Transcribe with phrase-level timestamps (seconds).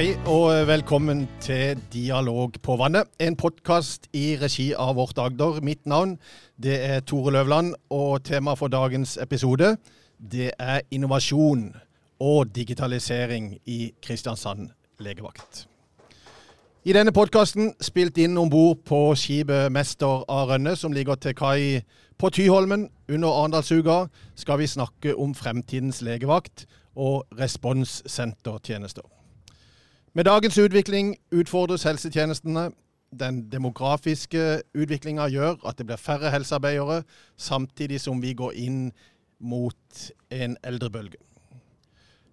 [0.00, 5.58] Hei og velkommen til Dialog på vannet, en podkast i regi av Vårt Agder.
[5.60, 6.14] Mitt navn
[6.56, 9.74] det er Tore Løvland, og tema for dagens episode
[10.16, 11.66] det er innovasjon
[12.16, 14.70] og digitalisering i Kristiansand
[15.04, 15.66] legevakt.
[16.88, 21.36] I denne podkasten, spilt inn om bord på skipet Mester av Rønne, som ligger til
[21.36, 21.84] kai
[22.16, 26.64] på Tyholmen under Arendalsuka, skal vi snakke om fremtidens legevakt
[26.96, 29.19] og responssentertjenester.
[30.12, 32.70] Med dagens utvikling utfordres helsetjenestene.
[33.20, 37.02] Den demografiske utviklinga gjør at det blir færre helsearbeidere,
[37.36, 38.92] samtidig som vi går inn
[39.38, 41.18] mot en eldrebølge.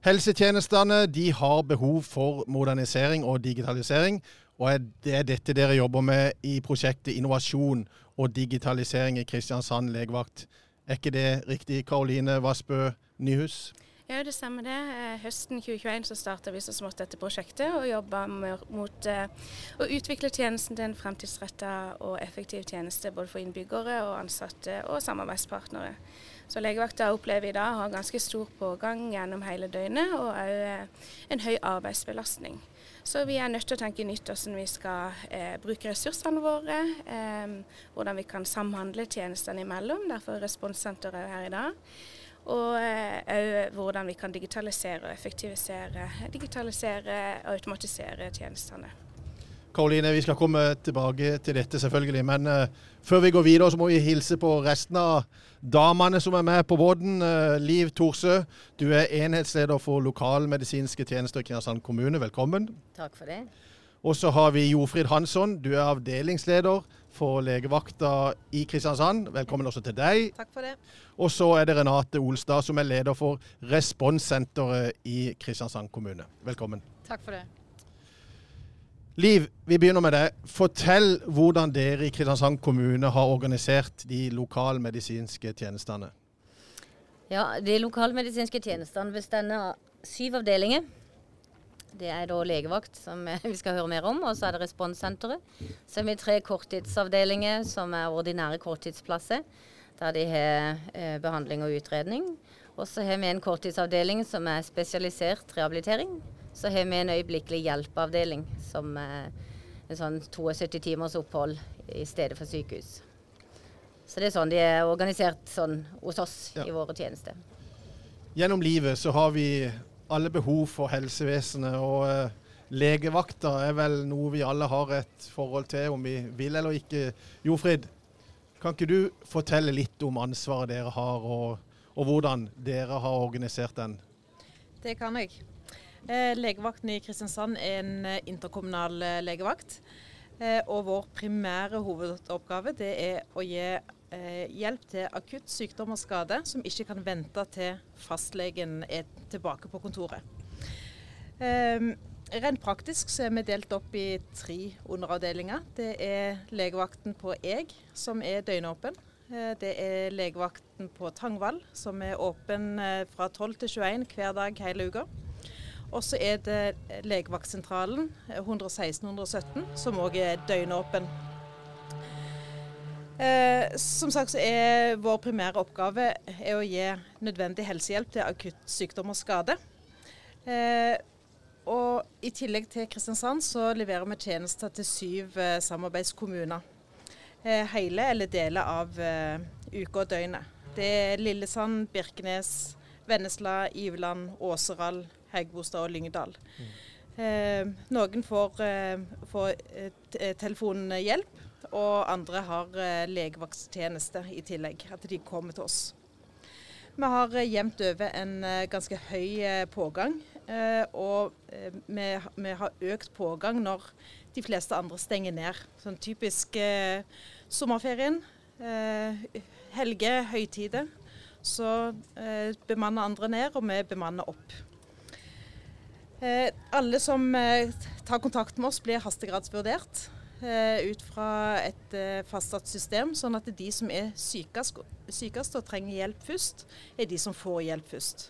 [0.05, 4.23] Helsetjenestene har behov for modernisering og digitalisering,
[4.57, 10.47] og det er dette dere jobber med i prosjektet Innovasjon og digitalisering i Kristiansand legevakt.
[10.87, 13.73] Er ikke det riktig, Karoline Vassbø Nyhus?
[14.07, 14.71] Ja, det stemmer det.
[14.71, 19.25] Eh, høsten 2021 så starta vi så smått dette prosjektet og jobba mot eh,
[19.83, 21.71] å utvikle tjenesten til en fremtidsretta
[22.07, 25.97] og effektiv tjeneste både for innbyggere og ansatte og samarbeidspartnere.
[26.47, 31.09] Så Legevakta opplever i dag har ganske stor pågang gjennom hele døgnet og òg eh,
[31.35, 32.61] en høy arbeidsbelastning.
[33.03, 36.79] Så vi er nødt til å tenke nytt hvordan vi skal eh, bruke ressursene våre.
[37.03, 40.07] Eh, hvordan vi kan samhandle tjenestene imellom.
[40.07, 41.83] Derfor er Responssenteret her i dag.
[42.47, 48.93] Og òg eh, hvordan vi kan digitalisere og effektivisere, digitalisere og automatisere tjenestene.
[49.77, 52.63] Karoline, vi skal komme tilbake til dette selvfølgelig, men uh,
[53.05, 55.27] før vi går videre så må vi hilse på resten av
[55.61, 57.19] damene som er med på båten.
[57.21, 58.39] Uh, Liv Thorsø,
[58.79, 62.17] du er enhetsleder for lokalmedisinske tjenester i Kristiansand kommune.
[62.23, 62.71] Velkommen.
[62.97, 63.43] Takk for det.
[64.01, 66.81] Og så har vi Jofrid Hansson, du er avdelingsleder
[67.17, 68.11] for legevakta
[68.55, 69.31] i Kristiansand.
[69.33, 70.31] Velkommen også til deg.
[70.37, 70.75] Takk for det.
[71.17, 73.41] Og så er det Renate Olstad, som er leder for
[73.71, 76.27] Responssenteret i Kristiansand kommune.
[76.45, 76.83] Velkommen.
[77.07, 77.43] Takk for det.
[79.17, 80.35] Liv, vi begynner med deg.
[80.45, 86.11] Fortell hvordan dere i Kristiansand kommune har organisert de lokalmedisinske tjenestene.
[87.33, 89.73] Ja, De lokalmedisinske tjenestene består av
[90.05, 90.85] syv avdelinger.
[91.97, 94.21] Det er da legevakt, som vi skal høre mer om.
[94.27, 95.41] Og så er det responssenteret.
[95.87, 99.45] Så har vi tre korttidsavdelinger, som er ordinære korttidsplasser.
[99.97, 102.29] Der de har eh, behandling og utredning.
[102.77, 106.19] Og så har vi en korttidsavdeling som er spesialisert rehabilitering.
[106.53, 109.31] Så har vi en øyeblikkelig hjelpeavdeling som er
[109.87, 111.57] en sånn 72 timers opphold
[111.95, 112.99] i stedet for sykehus.
[114.07, 116.67] Så det er sånn de er organisert sånn hos oss ja.
[116.67, 117.35] i våre tjenester.
[118.37, 119.47] Gjennom livet så har vi
[120.13, 121.77] alle behov for helsevesenet.
[121.81, 126.59] Og uh, legevakta er vel noe vi alle har et forhold til, om vi vil
[126.59, 127.11] eller ikke.
[127.47, 127.87] Jofrid,
[128.61, 131.59] kan ikke du fortelle litt om ansvaret dere har, og,
[131.93, 133.95] og hvordan dere har organisert den?
[134.83, 135.31] Det kan jeg.
[136.07, 139.81] Eh, legevakten i Kristiansand er en eh, interkommunal eh, legevakt.
[140.39, 145.99] Eh, og vår primære hovedoppgave det er å gi eh, hjelp til akutt sykdom og
[145.99, 150.23] skade som ikke kan vente til fastlegen er tilbake på kontoret.
[151.37, 151.91] Eh,
[152.41, 154.57] rent praktisk så er vi delt opp i tre
[154.89, 155.61] underavdelinger.
[155.77, 158.97] Det er legevakten på Eg, som er døgnåpen.
[159.29, 164.35] Eh, det er legevakten på Tangvall, som er åpen eh, fra 12 til 21 hver
[164.37, 165.05] dag hele uka.
[165.91, 168.09] Og så er det legevaktsentralen
[168.39, 171.07] 116-117, eh, som òg er døgnåpen
[173.17, 176.11] Eh, som sagt så er vår primære oppgave
[176.53, 176.91] å gi
[177.25, 179.55] nødvendig helsehjelp til akutt sykdom og skade.
[180.45, 180.93] Eh,
[181.67, 186.61] og I tillegg til Kristiansand så leverer vi tjenester til syv eh, samarbeidskommuner.
[187.41, 189.41] Eh, hele eller deler av eh,
[189.73, 190.53] uka og døgnet.
[190.77, 192.51] Det er Lillesand, Birkenes,
[193.09, 195.01] Vennesla, Iveland, Åseral,
[195.33, 196.37] Hægebostad og Lyngdal.
[196.59, 196.69] Mm.
[197.17, 198.61] Eh, noen får,
[199.31, 199.55] får
[200.37, 204.87] telefonhjelp og andre har eh, legevakttjeneste i tillegg.
[204.93, 205.79] At de kommer til oss.
[206.97, 210.19] Vi har eh, jevnt over en eh, ganske høy pågang.
[210.95, 211.33] Og
[211.91, 213.83] vi, har økt pågang når
[214.31, 215.57] de fleste andre stenger ned.
[215.83, 216.55] Sånn typisk
[217.51, 218.21] sommerferien,
[219.75, 220.87] helge, høytider.
[221.43, 221.91] Så
[222.71, 224.55] bemanner andre ned, og vi bemanner opp.
[226.71, 227.27] alle som
[228.07, 230.07] tar kontakt med oss, blir hastegradsvurdert.
[230.37, 234.77] Eh, ut fra et eh, fastsatt system, sånn at de som er sykest,
[235.57, 238.27] og trenger hjelp først, er de som får hjelp først.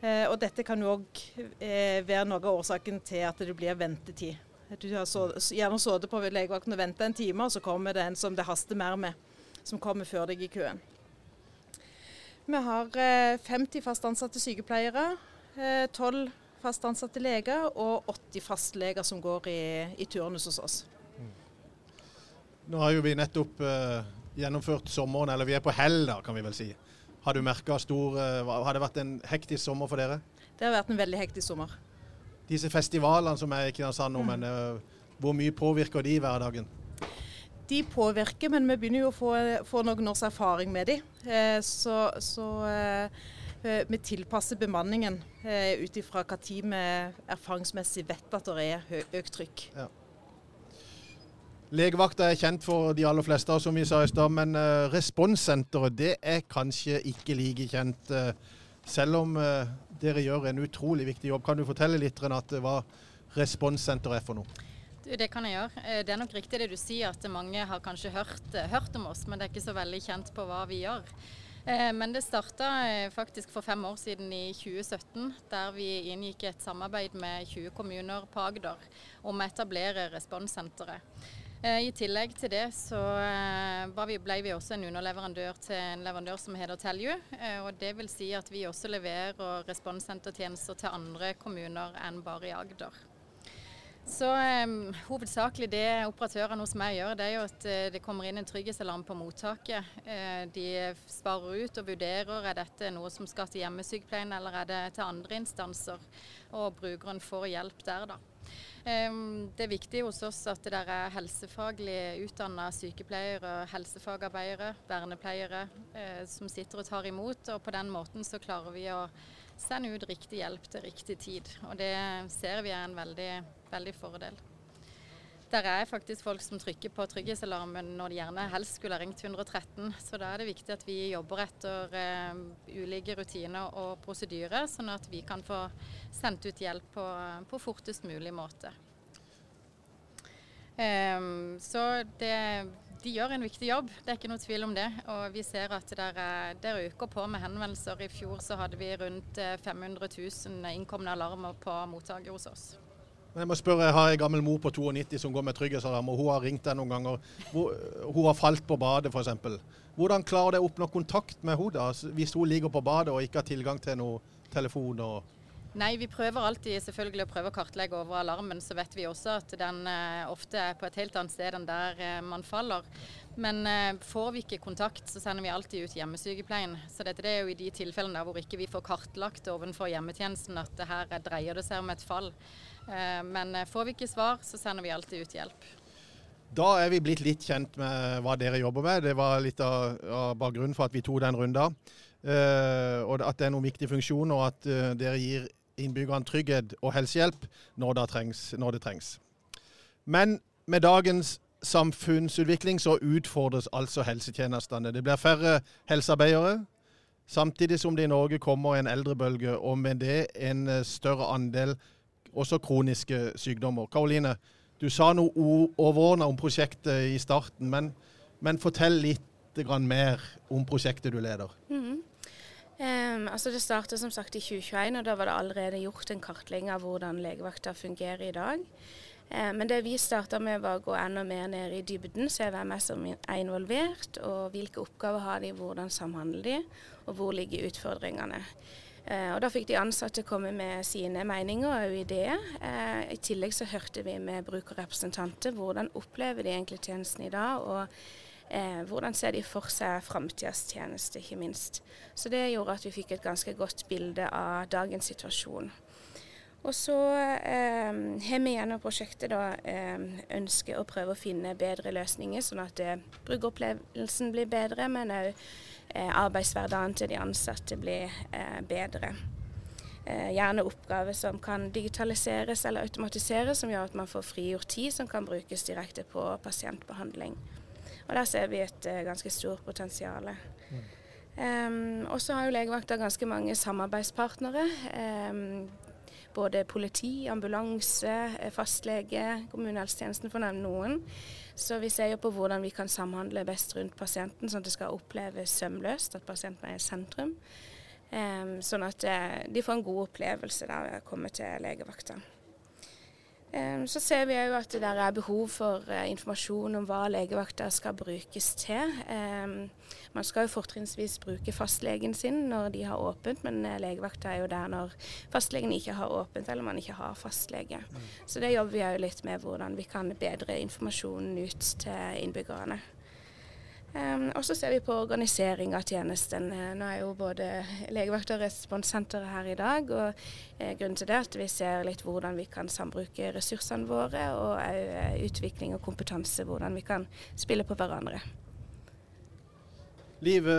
[0.00, 1.20] Eh, og dette kan òg
[1.60, 4.40] være noe av årsaken til at det blir ventetid.
[4.80, 8.06] Du har så, gjerne sittet på legevakten og venta en time, og så kommer det
[8.06, 9.20] en som det haster mer med,
[9.60, 10.80] som kommer før deg i køen.
[12.48, 12.88] Vi har
[13.44, 15.14] 50 fast ansatte sykepleiere,
[15.92, 16.24] 12
[16.64, 19.62] fast ansatte leger og 80 fastleger som går i,
[20.00, 20.82] i turnus hos oss.
[22.64, 24.04] Nå har jo vi nettopp uh,
[24.40, 26.70] gjennomført sommeren, eller vi er på hell da, kan vi vel si.
[27.24, 27.36] Har
[27.80, 30.22] stor uh, Har det vært en hektisk sommer for dere?
[30.56, 31.74] Det har vært en veldig hektisk sommer.
[32.48, 34.32] Disse festivalene som er i Kristiansand nå, mm.
[34.32, 36.68] men uh, hvor mye påvirker de hverdagen?
[37.68, 39.32] De påvirker, men vi begynner jo å få,
[39.68, 40.98] få noen års erfaring med de.
[41.64, 42.48] så, så
[43.88, 45.16] vi tilpasser bemanningen
[45.80, 46.74] ut ifra når vi
[47.32, 49.64] erfaringsmessig vet at det er økt trykk.
[49.78, 49.88] Ja.
[51.72, 55.96] Legevakta er kjent for de aller fleste, som vi sa i stad, men uh, responssenteret
[55.96, 58.10] det er kanskje ikke like kjent.
[58.12, 58.34] Uh,
[58.84, 59.64] selv om uh,
[60.02, 61.44] dere gjør en utrolig viktig jobb.
[61.46, 62.82] Kan du fortelle litt Renate, hva
[63.38, 64.66] responssenteret er for noe?
[65.04, 65.86] Det kan jeg gjøre.
[66.04, 69.24] Det er nok riktig det du sier, at mange har kanskje hørt, hørt om oss,
[69.26, 71.04] men det er ikke så veldig kjent på hva vi gjør.
[71.96, 72.68] Men det starta
[73.12, 78.24] faktisk for fem år siden, i 2017, der vi inngikk et samarbeid med 20 kommuner
[78.32, 78.80] på Agder
[79.24, 81.04] om å etablere responssenteret.
[81.64, 86.36] Eh, I tillegg til det så eh, ble vi også en underleverandør til en leverandør
[86.42, 87.14] som heter Telju.
[87.38, 92.50] Eh, og det vil si at vi også leverer responssentertjenester til andre kommuner enn bare
[92.50, 93.00] i Agder.
[94.06, 98.38] Så um, Hovedsakelig det operatørene hos meg gjør, det er jo at det kommer inn
[98.38, 99.88] en trygghetsalarm på mottaket.
[100.04, 100.66] Uh, de
[101.10, 105.06] sparer ut og vurderer er dette noe som skal til hjemmesykepleien eller er det til
[105.06, 106.04] andre instanser.
[106.52, 108.20] Og brukeren får hjelp der, da.
[108.84, 115.62] Det er viktig hos oss at det er helsefaglig utdanna sykepleiere, helsefagarbeidere, vernepleiere
[115.96, 117.48] uh, som sitter og tar imot.
[117.56, 119.06] Og på den måten så klarer vi å
[119.60, 121.52] sende ut riktig hjelp til riktig tid.
[121.68, 121.94] Og det
[122.34, 123.30] ser vi er en veldig,
[123.72, 124.36] veldig fordel.
[125.54, 129.20] Der er faktisk folk som trykker på trygghetsalarmen når de gjerne helst skulle ha ringt
[129.22, 129.92] 113.
[130.02, 132.40] Så da er det viktig at vi jobber etter uh,
[132.74, 135.60] ulike rutiner og prosedyrer, sånn at vi kan få
[136.16, 137.06] sendt ut hjelp på,
[137.50, 138.72] på fortest mulig måte.
[140.74, 142.66] Um, så det,
[143.04, 144.86] de gjør en viktig jobb, det er ikke noe tvil om det.
[145.12, 145.90] Og vi ser at
[146.62, 148.00] det øker på med henvendelser.
[148.00, 152.64] I fjor så hadde vi rundt 500 eh, 000 innkomne alarmer på mottaket hos oss.
[153.34, 156.20] Jeg må spørre, jeg har en gammel mor på 92 som går med trygghetsalarm, og
[156.20, 157.32] hun har ringt deg noen ganger.
[157.50, 159.58] Hun har falt på badet f.eks.
[159.98, 163.42] Hvordan klarer dere å oppnå kontakt med henne hvis hun ligger på badet og ikke
[163.42, 164.22] har tilgang til noe
[164.54, 165.02] telefon?
[165.02, 165.33] og
[165.74, 168.60] Nei, vi prøver alltid selvfølgelig å prøve å kartlegge over alarmen.
[168.62, 171.66] Så vet vi også at den eh, ofte er på et helt annet sted enn
[171.66, 172.86] der eh, man faller.
[173.34, 176.76] Men eh, får vi ikke kontakt, så sender vi alltid ut hjemmesykepleien.
[176.94, 180.70] Så dette er jo i de tilfellene hvor ikke vi får kartlagt overfor hjemmetjenesten at
[180.78, 182.30] det her dreier det seg om et fall.
[182.84, 185.68] Men får vi ikke svar, så sender vi alltid ut hjelp.
[186.54, 189.06] Da er vi blitt litt kjent med hva dere jobber med.
[189.08, 191.74] Det var litt av, av bakgrunnen for at vi tok den runden.
[192.24, 195.48] Uh, og at det er noen viktige funksjoner, og at dere gir
[195.78, 199.20] innbyggerne trygghet og helsehjelp når det, trengs, når det trengs.
[200.04, 204.92] Men med dagens samfunnsutvikling så utfordres altså helsetjenestene.
[204.92, 206.66] Det blir færre helsearbeidere,
[207.26, 211.76] samtidig som det i Norge kommer en eldrebølge, og med det en større andel
[212.32, 213.86] også kroniske sykdommer.
[213.86, 214.36] Karoline,
[214.80, 215.30] du sa noe
[215.78, 217.92] overordna om prosjektet i starten, men,
[218.40, 219.22] men fortell litt
[219.80, 221.48] mer om prosjektet du leder.
[221.70, 222.02] Mm.
[222.74, 226.22] Um, altså det startet som sagt i 2021, og da var det allerede gjort en
[226.22, 228.64] kartlegging av hvordan legevakta fungerer i dag.
[229.30, 232.48] Um, men det vi starta med, var å gå enda mer ned i dybden, se
[232.50, 236.58] hvem er som er involvert, og hvilke oppgaver har de, hvordan samhandler de,
[237.06, 238.42] og hvor ligger utfordringene.
[239.06, 242.42] Uh, og Da fikk de ansatte komme med sine meninger og ideer.
[242.58, 247.62] Uh, I tillegg så hørte vi med brukerrepresentanter hvordan opplever de egentlig tjenesten i dag.
[247.62, 247.86] og
[248.50, 251.82] eh, hvordan ser de for seg framtidas tjeneste, ikke minst.
[252.14, 255.72] Så det gjorde at vi fikk et ganske godt bilde av dagens situasjon.
[256.64, 256.96] Og så
[257.44, 257.92] eh,
[258.24, 260.00] har vi gjennom prosjektet da, eh,
[260.32, 262.96] ønsket å prøve å finne bedre løsninger, sånn at eh,
[263.28, 269.12] brukeropplevelsen blir bedre, men òg eh, arbeidshverdagen til de ansatte blir eh, bedre.
[270.06, 274.92] Eh, gjerne oppgaver som kan digitaliseres eller automatiseres, som gjør at man får frigjort tid
[274.92, 277.36] som kan brukes direkte på pasientbehandling.
[278.08, 280.28] Og Der ser vi et eh, ganske stort potensial.
[280.70, 280.82] Mm.
[281.34, 284.68] Um, og så har jo legevakta ganske mange samarbeidspartnere.
[285.30, 285.70] Um,
[286.34, 291.02] både politi, ambulanse, eh, fastlege, kommunehelsetjenesten for å nevne noen.
[291.54, 294.74] Så vi ser jo på hvordan vi kan samhandle best rundt pasienten, sånn at det
[294.74, 297.36] skal oppleves sømløst, at pasienten er i sentrum.
[298.12, 302.18] Um, sånn at uh, de får en god opplevelse da ved å komme til legevakta.
[303.54, 307.04] Eh, så ser vi òg at det der er behov for eh, informasjon om hva
[307.12, 308.94] legevakta skal brukes til.
[309.06, 309.54] Eh,
[310.14, 314.50] man skal jo fortrinnsvis bruke fastlegen sin når de har åpent, men legevakta er jo
[314.50, 314.96] der når
[315.30, 317.78] fastlegen ikke har åpent eller man ikke har fastlege.
[317.90, 318.10] Mm.
[318.26, 322.80] Så det jobber vi òg litt med, hvordan vi kan bedre informasjonen ut til innbyggerne.
[323.94, 326.48] Um, og så ser vi på organisering av tjenesten.
[326.50, 327.46] Eh, nå er jo både
[327.94, 329.92] legevakt og responssenteret her i dag.
[329.94, 330.24] og
[330.58, 334.24] eh, Grunnen til det er at vi ser litt hvordan vi kan sambruke ressursene våre,
[334.34, 337.06] og òg eh, utvikling og kompetanse, hvordan vi kan
[337.38, 338.18] spille på hverandre.
[340.26, 340.50] Liv,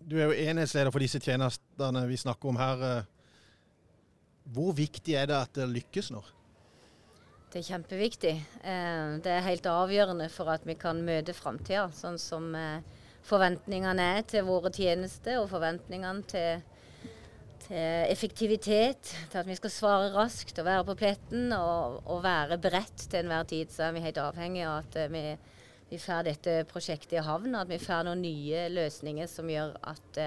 [0.00, 2.86] du er jo enhetsleder for disse tjenestene vi snakker om her.
[4.54, 6.24] Hvor viktig er det at det lykkes nå?
[7.56, 8.30] Det er kjempeviktig.
[8.68, 12.82] Eh, det er helt avgjørende for at vi kan møte framtida, sånn som eh,
[13.24, 16.66] forventningene er til våre tjenester, og forventningene til,
[17.62, 17.78] til,
[18.12, 23.06] effektivitet, til at vi skal svare raskt og være på pletten og, og være beredt
[23.06, 23.72] til enhver tid.
[23.72, 25.24] Så er vi helt avhengig av at eh, vi,
[25.94, 29.78] vi får dette prosjektet i havn, og at vi får noen nye løsninger som gjør
[29.94, 30.20] at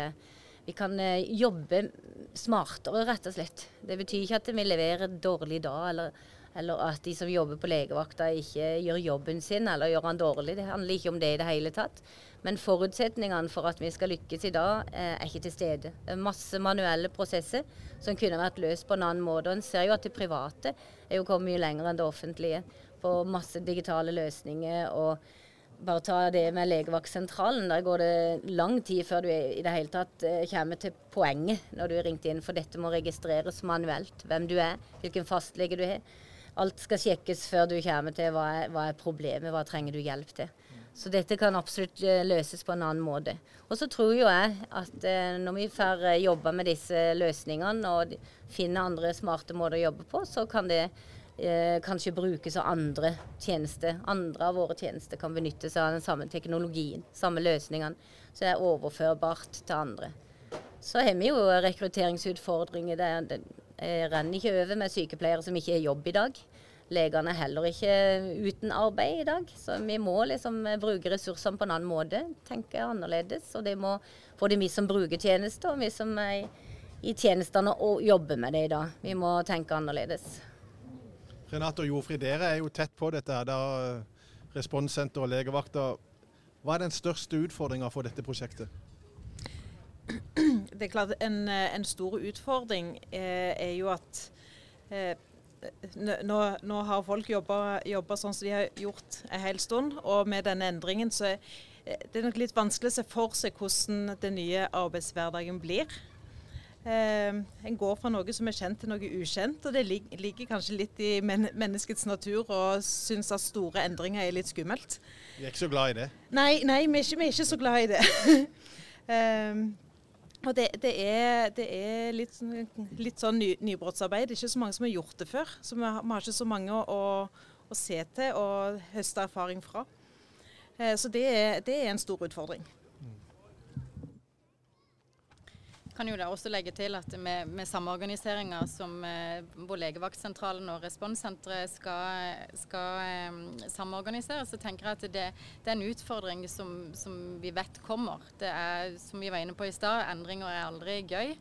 [0.66, 1.86] vi kan jobbe
[2.34, 3.68] smartere, rett og slett.
[3.86, 6.22] Det betyr ikke at vi leverer dårlig da, eller
[6.58, 10.56] eller at de som jobber på legevakta ikke gjør jobben sin eller gjør han dårlig.
[10.58, 12.02] Det handler ikke om det i det hele tatt.
[12.46, 15.92] Men forutsetningene for at vi skal lykkes i dag, eh, er ikke til stede.
[16.16, 17.68] Masse manuelle prosesser
[18.00, 19.50] som kunne vært løst på en annen måte.
[19.50, 20.74] Og en ser jo at det private
[21.10, 22.64] er jo kommet mye lenger enn det offentlige
[23.02, 24.90] på masse digitale løsninger.
[24.92, 25.18] og
[25.80, 27.70] bare ta det med legevaktsentralen.
[27.72, 31.72] Der går det lang tid før du i det hele tatt eh, kommer til poenget
[31.76, 32.42] når du er ringt inn.
[32.44, 34.26] For dette må registreres manuelt.
[34.28, 36.04] Hvem du er, hvilken fastlege du har.
[36.60, 40.02] Alt skal sjekkes før du kommer til hva er, hva er problemet, hva trenger du
[40.04, 40.50] hjelp til.
[41.00, 43.38] Så dette kan absolutt eh, løses på en annen måte.
[43.70, 47.94] Og så tror jo jeg at eh, når vi får eh, jobbe med disse løsningene
[47.94, 48.16] og
[48.52, 50.82] finner andre smarte måter å jobbe på, så kan det
[51.38, 54.02] eh, kanskje brukes av andre tjenester.
[54.10, 57.96] Andre av våre tjenester kan benytte seg av den samme teknologien, samme løsningene.
[58.34, 60.12] som er overførbart til andre.
[60.82, 62.98] Så har vi jo rekrutteringsutfordringer.
[62.98, 63.40] Det, det,
[64.12, 66.40] renner ikke over med sykepleiere som ikke har jobb i dag.
[66.90, 67.94] Legene er heller ikke
[68.48, 69.52] uten arbeid i dag.
[69.58, 73.52] Så vi må liksom bruke ressursene på en annen måte, tenke annerledes.
[73.60, 73.98] Og det må
[74.40, 76.48] både vi som bruker tjenester, og vi som er
[77.06, 78.96] i tjenestene og jobber med det i dag.
[79.02, 80.40] Vi må tenke annerledes.
[81.50, 83.34] Renate og Jofrid, dere er jo tett på dette.
[83.34, 84.02] her, da
[84.56, 85.98] Responssenter og legevakter.
[86.66, 88.68] Hva er den største utfordringa for dette prosjektet?
[90.80, 94.32] Det er klart En, en stor utfordring eh, er jo at
[94.90, 95.14] eh,
[96.24, 100.48] nå, nå, har folk jobba sånn som de har gjort en hel stund, og med
[100.48, 101.40] denne endringen så er
[101.86, 106.00] eh, det nok litt vanskelig å se for seg hvordan den nye arbeidshverdagen blir.
[106.88, 107.36] Eh,
[107.68, 111.04] en går fra noe som er kjent til noe ukjent, og det ligger, kanskje litt
[111.04, 115.02] i men menneskets natur å synes at store endringer er litt skummelt.
[115.36, 116.08] Vi er ikke så glad i det?
[116.36, 118.02] Nei, nei vi, er ikke, vi er ikke så glad i det.
[119.18, 119.64] eh,
[120.48, 122.38] og det, det, er, det er, litt,
[122.96, 124.30] litt sånn ny, nybrottsarbeid.
[124.30, 125.52] Det er ikke så mange som har gjort det før.
[125.60, 127.00] Så vi har, vi har ikke så mange å,
[127.68, 129.84] å, se til og høste erfaring fra.
[130.80, 132.64] Eh, så det er, det er en stor utfordring
[136.00, 140.86] kan jo da også legge til at med, med samorganiseringa som eh, hvor legevaktsentralen og
[140.86, 145.26] responssenteret skal, skal eh, samorganisere, så tenker jeg at det,
[145.66, 148.24] det er en utfordring som, som, vi vet kommer.
[148.40, 151.36] Det er, som vi var inne på i stad, endringer er aldri gøy.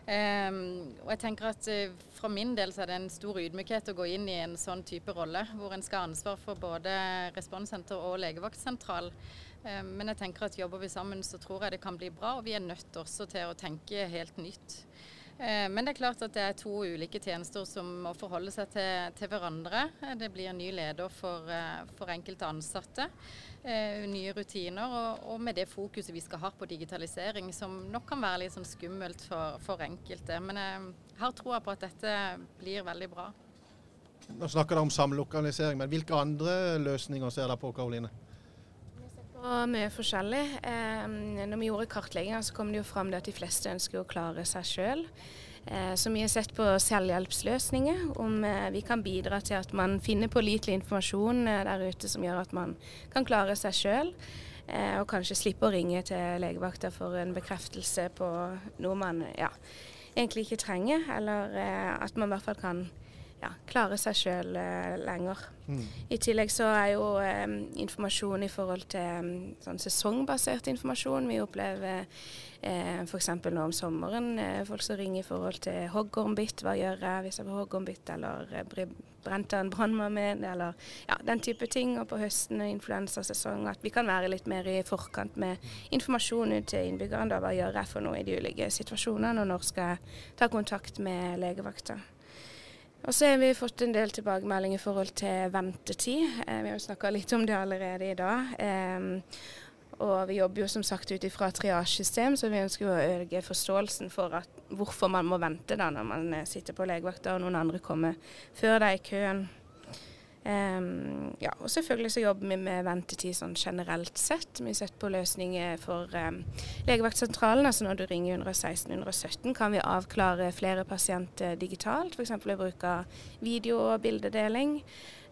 [0.00, 3.92] Um, og jeg tenker at uh, Fra min del så er det en stor ydmykhet
[3.92, 6.96] å gå inn i en sånn type rolle, hvor en skal ha ansvar for både
[7.36, 9.12] responssenter og legevaktsentral.
[9.64, 12.38] Eh, men jeg tenker at jobber vi sammen, så tror jeg det kan bli bra.
[12.38, 14.80] Og vi er nødt også til å tenke helt nytt.
[15.40, 18.72] Eh, men det er klart at det er to ulike tjenester som må forholde seg
[18.72, 19.86] til, til hverandre.
[20.02, 21.48] Eh, det blir ny leder for,
[21.98, 23.10] for enkelte ansatte.
[23.60, 28.22] Nye rutiner, og, og, med det fokuset vi skal ha på digitalisering, som nok kan
[28.24, 30.38] være litt sånn skummelt for, for enkelte.
[30.40, 32.14] Men jeg har troa på at dette
[32.62, 33.28] blir veldig bra.
[34.30, 38.08] Nå snakker dere om samlokalisering, men hvilke andre løsninger ser dere på, Karoline?
[39.40, 40.42] Og mye forskjellig.
[40.68, 41.04] Eh,
[41.48, 44.08] når vi gjorde kartlegginga, så kom det jo fram det at de fleste ønsker å
[44.08, 45.06] klare seg sjøl.
[45.64, 49.96] Eh, så vi har sett på selvhjelpsløsninger, om eh, vi kan bidra til at man
[50.04, 52.76] finner pålitelig informasjon eh, der ute som gjør at man
[53.14, 54.12] kan klare seg sjøl.
[54.68, 58.28] Eh, og kanskje slippe å ringe til legevakta for en bekreftelse på
[58.84, 59.48] noe man ja,
[60.12, 61.08] egentlig ikke trenger.
[61.16, 62.84] Eller eh, at man i hvert fall kan
[63.40, 65.42] ja, klare seg sjøl eh, lenger.
[65.70, 65.82] Mm.
[66.12, 67.46] I tillegg så er jo eh,
[67.80, 69.30] informasjon i forhold til
[69.64, 71.28] sånn sesongbasert informasjon.
[71.30, 72.04] Vi opplever
[72.60, 73.30] eh, f.eks.
[73.46, 76.66] nå om sommeren eh, folk som ringer i forhold til hoggormbitt.
[76.66, 78.92] Hva gjør jeg hvis jeg får hoggormbitt, eller eh,
[79.24, 80.76] brente en brannmann, eller
[81.08, 81.96] ja, den type ting.
[82.00, 85.60] Og på høsten og influensasesong at vi kan være litt mer i forkant med
[85.96, 87.32] informasjon ut til innbyggerne.
[87.32, 90.52] Da, hva gjør jeg for noe i de ulike situasjonene, og når skal jeg ta
[90.52, 92.00] kontakt med legevakta.
[93.00, 96.26] Og så har vi fått en del tilbakemeldinger i forhold til ventetid.
[96.46, 98.52] Eh, vi har jo snakka litt om det allerede i dag.
[98.60, 99.32] Eh,
[100.00, 104.12] og vi jobber jo som sagt ut ifra triasjesystem, så vi ønsker å øke forståelsen
[104.12, 107.58] for at, hvorfor man må vente da når man eh, sitter på legevakta og noen
[107.60, 108.16] andre kommer
[108.56, 109.42] før deg i køen.
[110.44, 114.62] Um, ja, og selvfølgelig så jobber vi med ventetid sånn generelt sett.
[114.62, 116.40] Vi har sett på løsninger for um,
[116.88, 117.68] legevaktsentralen.
[117.68, 122.32] Altså når du ringer 116 117 kan vi avklare flere pasienter digitalt, f.eks.
[122.46, 124.78] ved bruk av video- og bildedeling.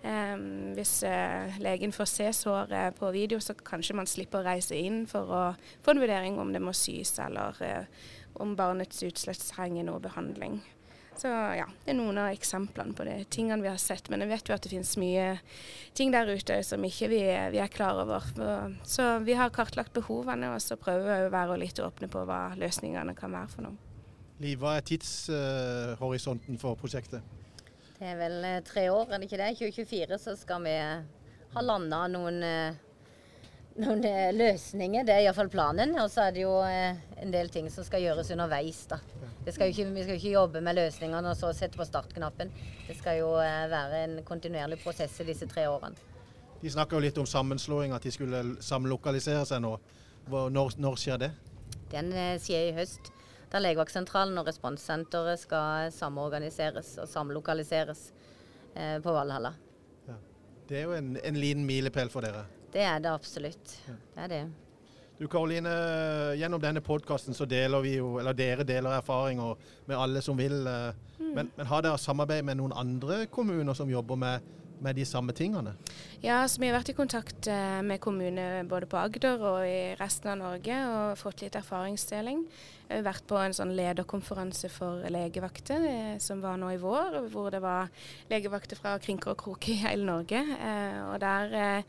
[0.05, 4.77] Um, hvis uh, legen får se såret på video, så kanskje man slipper å reise
[4.77, 5.45] inn for å
[5.83, 10.61] få en vurdering om det må sys, eller uh, om barnets utslett trenger noe behandling.
[11.19, 14.07] Så ja, det er noen av eksemplene på de tingene vi har sett.
[14.13, 15.25] Men jeg vet jo at det finnes mye
[15.99, 17.23] ting der ute som ikke vi,
[17.55, 18.29] vi er klar over.
[18.87, 22.55] Så vi har kartlagt behovene, og så prøver vi å være litt åpne på hva
[22.61, 23.79] løsningene kan være for noe.
[24.39, 27.25] Liv, hva er tidshorisonten for prosjektet?
[27.99, 29.49] Det er vel eh, tre år, er det ikke det?
[29.51, 30.75] I 2024 så skal vi
[31.55, 32.77] ha landa noen eh,
[33.83, 35.07] noen eh, løsninger.
[35.07, 35.95] Det er iallfall planen.
[36.03, 38.85] Og så er det jo eh, en del ting som skal gjøres underveis.
[38.91, 39.01] da.
[39.49, 42.53] Skal ikke, vi skal jo ikke jobbe med løsningene og så sette på startknappen.
[42.87, 45.97] Det skal jo eh, være en kontinuerlig prosess i disse tre årene.
[46.59, 49.77] De snakker jo litt om sammenslåing, at de skulle samlokalisere seg nå.
[50.29, 51.31] Når, når skjer det?
[51.93, 52.11] Den
[52.43, 53.13] skjer i høst.
[53.49, 58.11] Da Legevaktsentralen og responssenteret skal samorganiseres og samlokaliseres
[58.75, 59.55] eh, på Valhalla.
[60.09, 60.19] Ja.
[60.69, 62.45] Det er jo en, en liten milepæl for dere?
[62.73, 63.77] Det er det absolutt.
[63.87, 64.41] Det er det.
[65.19, 65.71] Du Karoline,
[66.39, 69.57] gjennom denne podkasten så deler vi jo, eller dere deler erfaringer
[69.89, 70.61] med alle som vil.
[70.63, 71.33] Eh, mm.
[71.35, 74.47] Men, men har dere samarbeid med noen andre kommuner som jobber med,
[74.85, 75.75] med de samme tingene?
[76.23, 79.95] Ja, så vi har vært i kontakt eh, med kommuner både på Agder og i
[79.99, 82.45] resten av Norge og fått litt erfaringsdeling.
[82.89, 87.21] Vi har vært på en sånn lederkonferanse for legevakter eh, som var nå i vår,
[87.33, 87.93] hvor det var
[88.33, 90.43] legevakter fra krinker og kroker i hele Norge.
[91.09, 91.85] Og der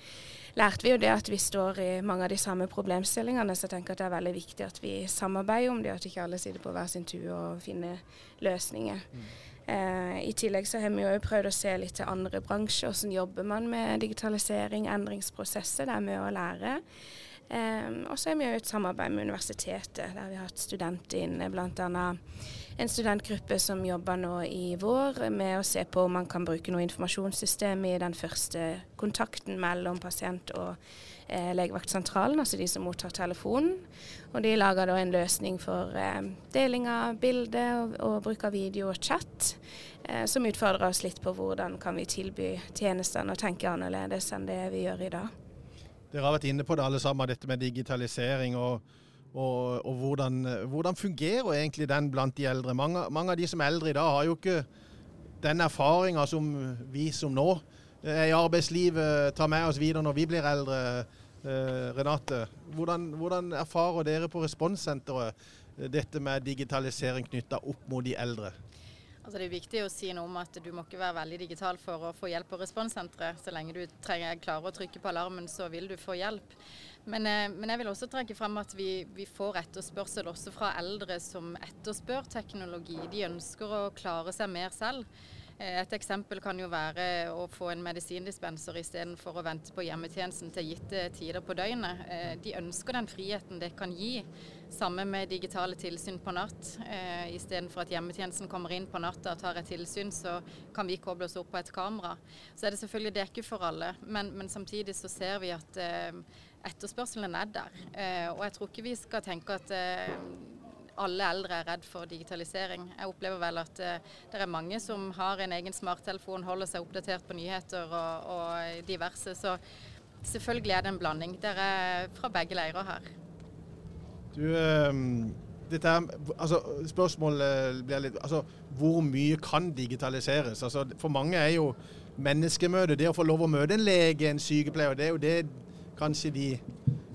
[0.60, 3.56] lærte vi jo det at vi står i mange av de samme problemstillingene.
[3.56, 6.26] Så jeg tenker at det er veldig viktig at vi samarbeider om det, at ikke
[6.26, 8.02] alle sitter på hver sin tur og finner
[8.46, 9.06] løsninger.
[9.14, 9.30] Mm.
[9.70, 12.90] Eh, I tillegg så har vi jo prøvd å se litt til andre bransjer.
[12.90, 15.90] Hvordan jobber man med digitalisering, endringsprosesser.
[15.90, 16.78] Det er med å lære.
[17.50, 21.24] Eh, og så har vi jo et samarbeid med universitetet, der vi har hatt studenter
[21.26, 21.50] inne.
[21.54, 22.08] Bl.a.
[22.80, 26.74] en studentgruppe som jobber nå i vår med å se på om man kan bruke
[26.74, 30.76] noe informasjonssystem i den første kontakten mellom pasient og
[31.28, 33.80] eh, legevaktsentralen, altså de som mottar telefonen.
[34.30, 36.22] Og de lager da en løsning for eh,
[36.54, 39.56] deling av bilder og, og, bruk av video og chat,
[40.06, 44.46] eh, som utfordrer oss litt på hvordan kan vi tilby tjenestene og tenke annerledes enn
[44.46, 45.40] det vi gjør i dag.
[46.12, 48.56] Dere har vært inne på det alle sammen, dette med digitalisering.
[48.58, 48.82] og,
[49.34, 52.74] og, og hvordan, hvordan, fungerer egentlig den blant de eldre?
[52.74, 54.64] Mange, mange, av de som er eldre i dag, har jo ikke
[55.42, 56.54] den erfaringa som
[56.94, 57.50] vi som nå
[58.04, 61.06] er i arbeidslivet, tar med oss videre når vi blir eldre.
[61.40, 62.44] Eh, Renate,
[62.76, 65.48] hvordan, hvordan erfarer dere på responssenteret
[65.88, 68.52] dette med digitalisering knytta opp mot de eldre?
[69.24, 71.78] Altså det er viktig å si noe om at du må ikke være veldig digital
[71.78, 73.40] for å få hjelp på responssenteret.
[73.40, 76.56] Så lenge du trenger, klarer å trykke på alarmen, så vil du få hjelp.
[77.06, 80.74] Men, eh, men jeg vil også trekke frem at vi, vi, får etterspørsel også fra
[80.82, 82.98] eldre som etterspør teknologi.
[83.14, 85.06] De ønsker å klare seg mer selv.
[85.60, 90.54] Eh, et eksempel kan jo være å få en medisindispenser istedenfor å vente på hjemmetjenesten
[90.56, 92.04] til gitte tider på døgnet.
[92.08, 94.24] Eh, de ønsker den friheten det kan gi.
[94.72, 96.78] Samme med digitale tilsyn på natt.
[96.86, 100.38] Eh, Istedenfor at hjemmetjenesten kommer inn på natta og tar et tilsyn, så
[100.76, 102.16] kan vi koble oss opp på et kamera.
[102.56, 105.82] Så er det selvfølgelig det ikke for alle, men, men samtidig så ser vi at
[106.70, 107.84] etterspørselen er der.
[108.36, 109.72] og jeg tror ikke vi skal tenke at
[111.00, 112.90] alle eldre er redd for digitalisering.
[112.98, 116.86] Jeg opplever vel at uh, det er mange som har en egen smarttelefon, holder seg
[116.86, 119.36] oppdatert på nyheter og, og diverse.
[119.38, 119.56] Så
[120.24, 121.38] selvfølgelig er det en blanding.
[121.42, 123.12] Dere er fra begge leirer her.
[124.36, 124.44] Du,
[124.92, 125.32] um,
[125.72, 126.02] dette her,
[126.38, 128.44] altså, spørsmålet blir litt altså,
[128.78, 130.64] Hvor mye kan digitaliseres?
[130.64, 131.74] Altså, for mange er jo
[132.18, 135.36] menneskemøte, det å få lov å møte en lege, en sykepleier, det er jo det
[136.00, 136.48] kanskje de,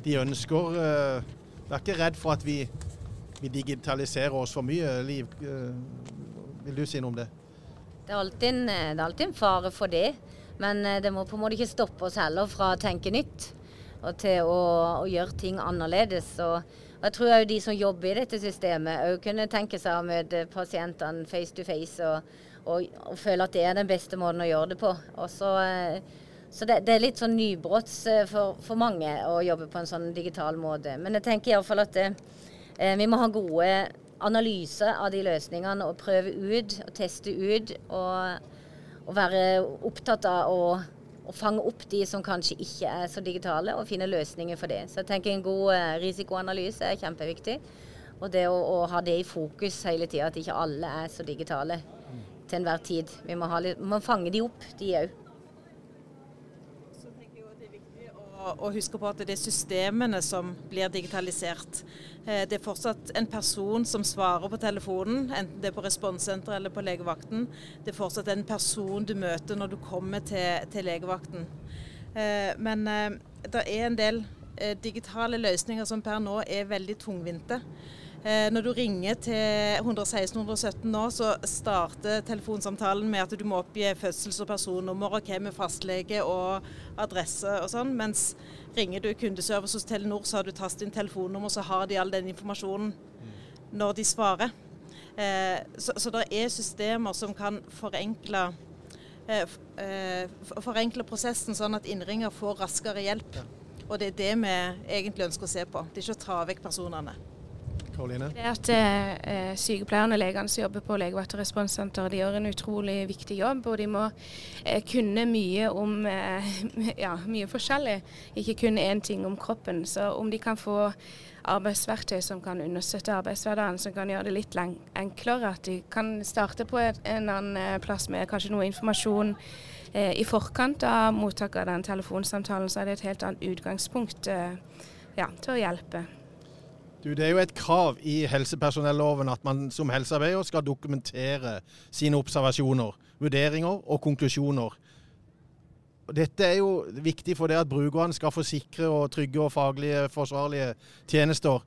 [0.04, 0.78] de ønsker.
[0.78, 2.62] Jeg er ikke redd for at vi
[3.44, 5.34] vi digitaliserer oss for mye, Liv.
[5.44, 7.26] Eh, vil du si noe om det?
[8.04, 10.14] Det er alltid en, det er alltid en fare for det.
[10.62, 13.50] Men det må på en måte ikke stoppe oss heller fra å tenke nytt
[14.04, 14.58] og til å,
[15.02, 16.34] å gjøre ting annerledes.
[16.44, 19.98] Og, og jeg tror òg de som jobber i dette systemet, òg kunne tenke seg
[19.98, 24.20] å møte pasientene face to face og, og, og, føle at det er den beste
[24.20, 24.92] måten å gjøre det på.
[25.24, 25.52] Også,
[26.54, 27.98] så det, det, er litt sånn nybrotts
[28.30, 30.96] for, for, mange å jobbe på en sånn digital måte.
[31.00, 32.43] Men jeg tenker iallfall at det, eh,
[32.78, 33.70] vi må ha gode
[34.24, 37.74] analyser av de løsningene og prøve ut og teste ut.
[37.88, 38.50] Og,
[39.04, 39.44] og være
[39.84, 40.60] opptatt av å
[41.24, 44.82] å fange opp de som kanskje ikke er så digitale, og finne løsninger for det.
[44.92, 47.58] Så jeg tenker en god eh, risikoanalyse er kjempeviktig.
[48.20, 51.24] Og det å, å ha det i fokus hele tida, at ikke alle er så
[51.26, 51.80] digitale
[52.48, 53.10] til enhver tid.
[53.24, 55.20] Vi må, litt, må fange de opp, de òg.
[58.44, 61.82] Å huske på at det er systemene som blir digitalisert.
[62.26, 66.58] Eh, det er fortsatt en person som svarer på telefonen, enten det er på responssenteret
[66.58, 67.48] eller på legevakten.
[67.84, 71.48] Det er fortsatt en person du møter når du kommer til, til legevakten.
[72.14, 74.24] Eh, men eh, det er en del
[74.84, 77.56] digitale løsninger som per nå er veldig tungvinte.
[78.24, 83.90] Eh, når du ringer til 116-117 nå, så starter telefonsamtalen med at du må oppgi
[84.00, 86.64] fødsels- og personnummer og hvem er fastlege og
[86.96, 87.90] adresse og sånn.
[87.98, 88.30] Mens
[88.78, 92.14] ringer du kundeservice hos Telenor, så har du tastet inn telefonnummer, så har de all
[92.14, 92.94] den informasjonen
[93.76, 94.56] når de svarer.
[95.20, 98.46] Eh, så, så det er systemer som kan forenkle,
[99.28, 100.32] eh,
[100.64, 103.36] forenkle prosessen, sånn at innringer får raskere hjelp.
[103.84, 104.56] Og det er det vi
[104.96, 105.84] egentlig ønsker å se på.
[105.92, 107.18] Det er ikke å ta vekk personene.
[107.94, 108.30] Karoline?
[108.34, 112.50] Det at eh, Sykepleierne og legene som jobber på legevakt og responssenter, de gjør en
[112.50, 113.66] utrolig viktig jobb.
[113.70, 114.06] Og de må
[114.64, 116.56] eh, kunne mye om eh,
[117.04, 118.00] ja, mye forskjellig,
[118.42, 119.84] ikke kun én ting om kroppen.
[119.86, 120.90] Så om de kan få
[121.44, 124.56] arbeidsverktøy som kan understøtte arbeidshverdagen, som kan gjøre det litt
[124.96, 129.34] enklere, at de kan starte på en annen eh, plass med kanskje noe informasjon
[129.92, 134.28] eh, i forkant av mottak av den telefonsamtalen, så er det et helt annet utgangspunkt
[134.32, 134.56] eh,
[135.18, 136.06] ja, til å hjelpe.
[137.04, 141.58] Du, det er jo et krav i helsepersonelloven at man som helsearbeider skal dokumentere
[141.92, 144.78] sine observasjoner, vurderinger og konklusjoner.
[146.16, 150.08] Dette er jo viktig for det at brukerne skal få sikre og trygge og faglige
[150.08, 150.74] forsvarlige
[151.08, 151.60] tjenester.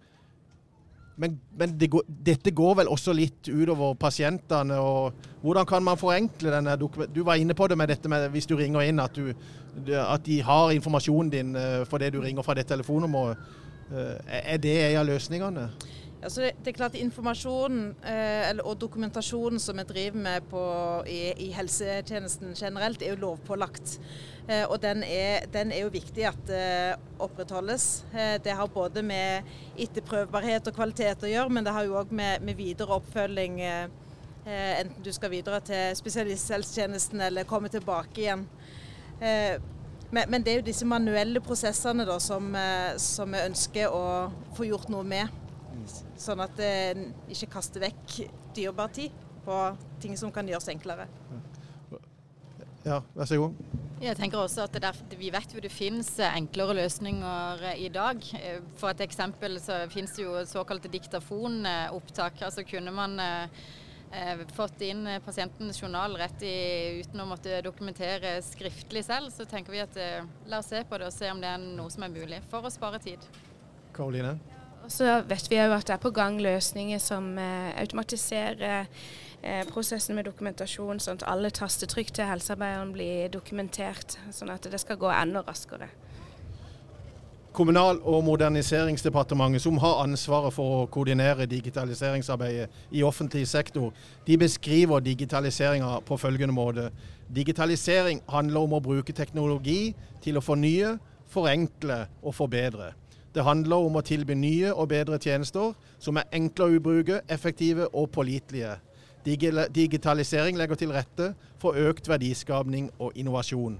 [1.18, 4.74] Men, men det går, dette går vel også litt utover pasientene.
[4.78, 6.78] og Hvordan kan man forenkle denne
[7.14, 9.34] Du var inne på det med dette med hvis du ringer inn, at, du,
[9.94, 13.38] at de har informasjonen din for det du ringer fra det telefonnummeret.
[13.92, 15.70] Eh, er det en av løsningene?
[16.18, 20.62] Ja, det, det, er klart Informasjonen eh, og dokumentasjonen som vi driver med på,
[21.06, 24.00] i, i, helsetjenesten generelt, er jo lovpålagt.
[24.48, 27.88] Eh, og den er, den er, jo viktig at eh, opprettholdes.
[28.44, 29.46] Det har både med
[29.78, 33.62] etterprøvbarhet og kvalitet å gjøre, men det har jo òg med, med, videre oppfølging
[34.48, 38.46] enten du skal videre til spesialisthelsetjenesten eller komme tilbake igjen.
[40.12, 44.06] Men, men, det er jo disse manuelle prosessene da, som, eh, som, vi ønsker å
[44.56, 45.44] få gjort noe med.
[46.20, 48.16] Sånn at en ikke kaster vekk
[48.56, 49.14] dyrebar tid
[49.46, 49.58] på
[50.02, 51.08] ting som kan gjøres enklere.
[52.88, 53.60] Ja, vær så god.
[53.98, 58.22] Jeg tenker også at der, Vi vet jo det finnes enklere løsninger i dag.
[58.78, 62.44] For et eksempel så finnes det jo såkalte diktafonopptak.
[62.46, 63.50] Altså kunne man eh, eh,
[64.56, 69.76] fått inn eh, pasientens journal rett i, uten å måtte dokumentere skriftlig selv, så tenker
[69.76, 72.06] vi at eh, la oss se på det og se om det er noe som
[72.08, 73.26] er mulig, for å spare tid.
[73.94, 74.38] Karoline?
[74.88, 78.88] Og så vet vi òg at det er på gang løsninger som eh, automatiserer
[79.42, 84.80] eh, prosessen med dokumentasjon, sånn at alle tastetrykk til helsearbeideren blir dokumentert, sånn at det
[84.80, 85.90] skal gå enda raskere.
[87.58, 93.90] Kommunal- og moderniseringsdepartementet, som har ansvaret for å koordinere digitaliseringsarbeidet i offentlig sektor,
[94.28, 96.92] de beskriver digitaliseringa på følgende måte.
[97.36, 101.00] Digitalisering handler om å bruke teknologi til å fornye,
[101.34, 102.92] forenkle og forbedre.
[103.34, 107.90] Det handler om å tilby nye og bedre tjenester som er enkle å bruke, effektive
[107.90, 108.78] og pålitelige.
[109.26, 113.80] Digitalisering legger til rette for økt verdiskapning og innovasjon.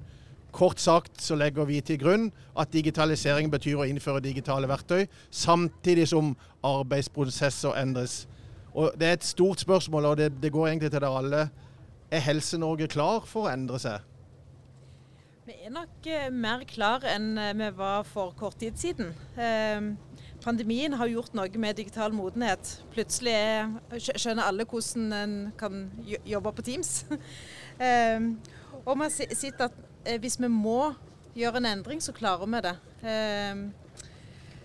[0.58, 6.08] Kort sagt så legger vi til grunn at digitalisering betyr å innføre digitale verktøy, samtidig
[6.10, 6.32] som
[6.66, 8.24] arbeidsprosesser endres.
[8.74, 11.44] Og Det er et stort spørsmål, og det, det går egentlig til dere alle.
[12.10, 14.02] Er Helse-Norge klar for å endre seg?
[15.48, 19.14] Vi er nok eh, mer klar enn eh, vi var for kort tid siden.
[19.40, 19.94] Eh,
[20.44, 22.74] pandemien har gjort noe med digital modenhet.
[22.92, 23.38] Plutselig
[24.10, 25.86] skjønner alle hvordan en kan
[26.28, 27.06] jobbe på Teams.
[28.88, 29.87] og har sett at
[30.20, 30.94] hvis vi må
[31.38, 32.76] gjøre en endring, så klarer vi det.
[33.10, 33.74] Ehm,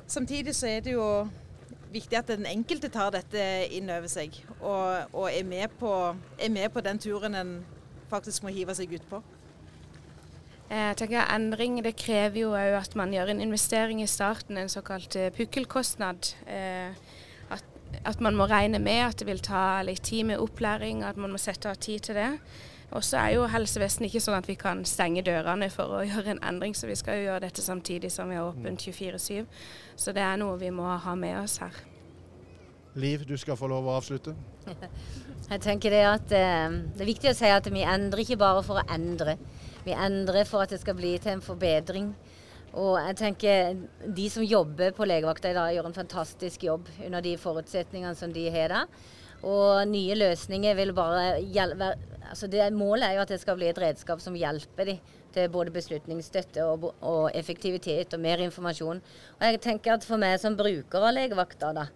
[0.07, 1.29] samtidig så er det jo
[1.93, 3.43] viktig at den enkelte tar dette
[3.77, 5.93] inn over seg og, og er, med på,
[6.39, 7.53] er, med på, den turen en
[8.11, 9.21] faktisk må hive seg utpå.
[10.73, 15.17] Jeg tenker Endring det krever jo at man gjør en investering i starten, en såkalt
[15.21, 16.31] eh, pukkelkostnad.
[16.49, 16.97] Eh,
[17.53, 17.65] at,
[18.01, 21.35] at, man må regne med at det vil ta litt tid med opplæring, at man
[21.35, 22.31] må sette av tid til det.
[22.93, 26.35] Og så er jo helsevesenet ikke sånn at vi kan stenge dørene for å gjøre
[26.35, 29.47] en endring, så vi skal jo gjøre dette samtidig som vi er åpent 24-7.
[29.97, 31.83] Så det er noe vi må ha med oss her.
[33.01, 34.35] Liv, du skal få lov å avslutte.
[35.53, 38.61] Jeg tenker Det at eh, det er viktig å si at vi endrer ikke bare
[38.65, 39.39] for å endre.
[39.83, 42.13] Vi endrer for at det skal bli til en forbedring.
[42.73, 43.81] Og jeg tenker
[44.17, 48.33] De som jobber på legevakta i dag, gjør en fantastisk jobb under de forutsetningene som
[48.33, 49.03] de har der.
[49.43, 51.95] Og nye løsninger vil bare hjelpe
[52.33, 55.01] altså det, Målet er jo at det skal bli et redskap som hjelper dem
[55.33, 59.01] til både beslutningsstøtte og, og, effektivitet og mer informasjon.
[59.39, 61.87] Og jeg tenker at For meg som bruker av legevakta, da,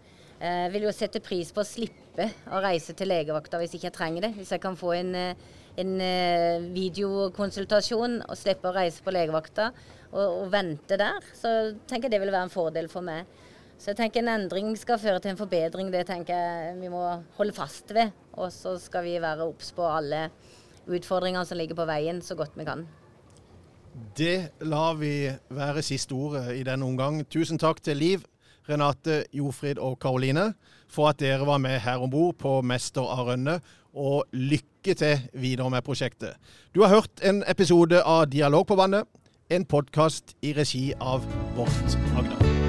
[0.40, 3.98] eh, vil jo sette pris på å slippe å reise til legevakta hvis ikke jeg
[3.98, 4.32] trenger det.
[4.40, 5.46] Hvis jeg kan få en eh,
[5.80, 9.70] en eh, videokonsultasjon og slippe å reise på legevakta
[10.12, 11.52] og, og, vente der, så
[11.88, 13.28] tenker jeg det vil være en fordel for meg.
[13.76, 15.90] Så jeg tenker en endring skal føre til en forbedring.
[15.92, 17.02] Det tenker jeg vi må
[17.36, 18.14] holde fast ved.
[18.36, 20.28] Og så skal vi være obs på alle
[20.86, 22.86] utfordringer som ligger på veien, så godt vi kan.
[24.16, 27.22] Det lar vi være siste ordet i denne omgang.
[27.32, 28.24] Tusen takk til Liv,
[28.68, 30.50] Renate, Jofrid og Karoline
[30.88, 33.58] for at dere var med her om bord på Mester av Rønne
[33.96, 36.36] og lykke til videre med prosjektet.
[36.74, 39.08] Du har hørt en episode av Dialog på vannet,
[39.50, 41.24] en podkast i regi av
[41.56, 42.65] Vårt Agder.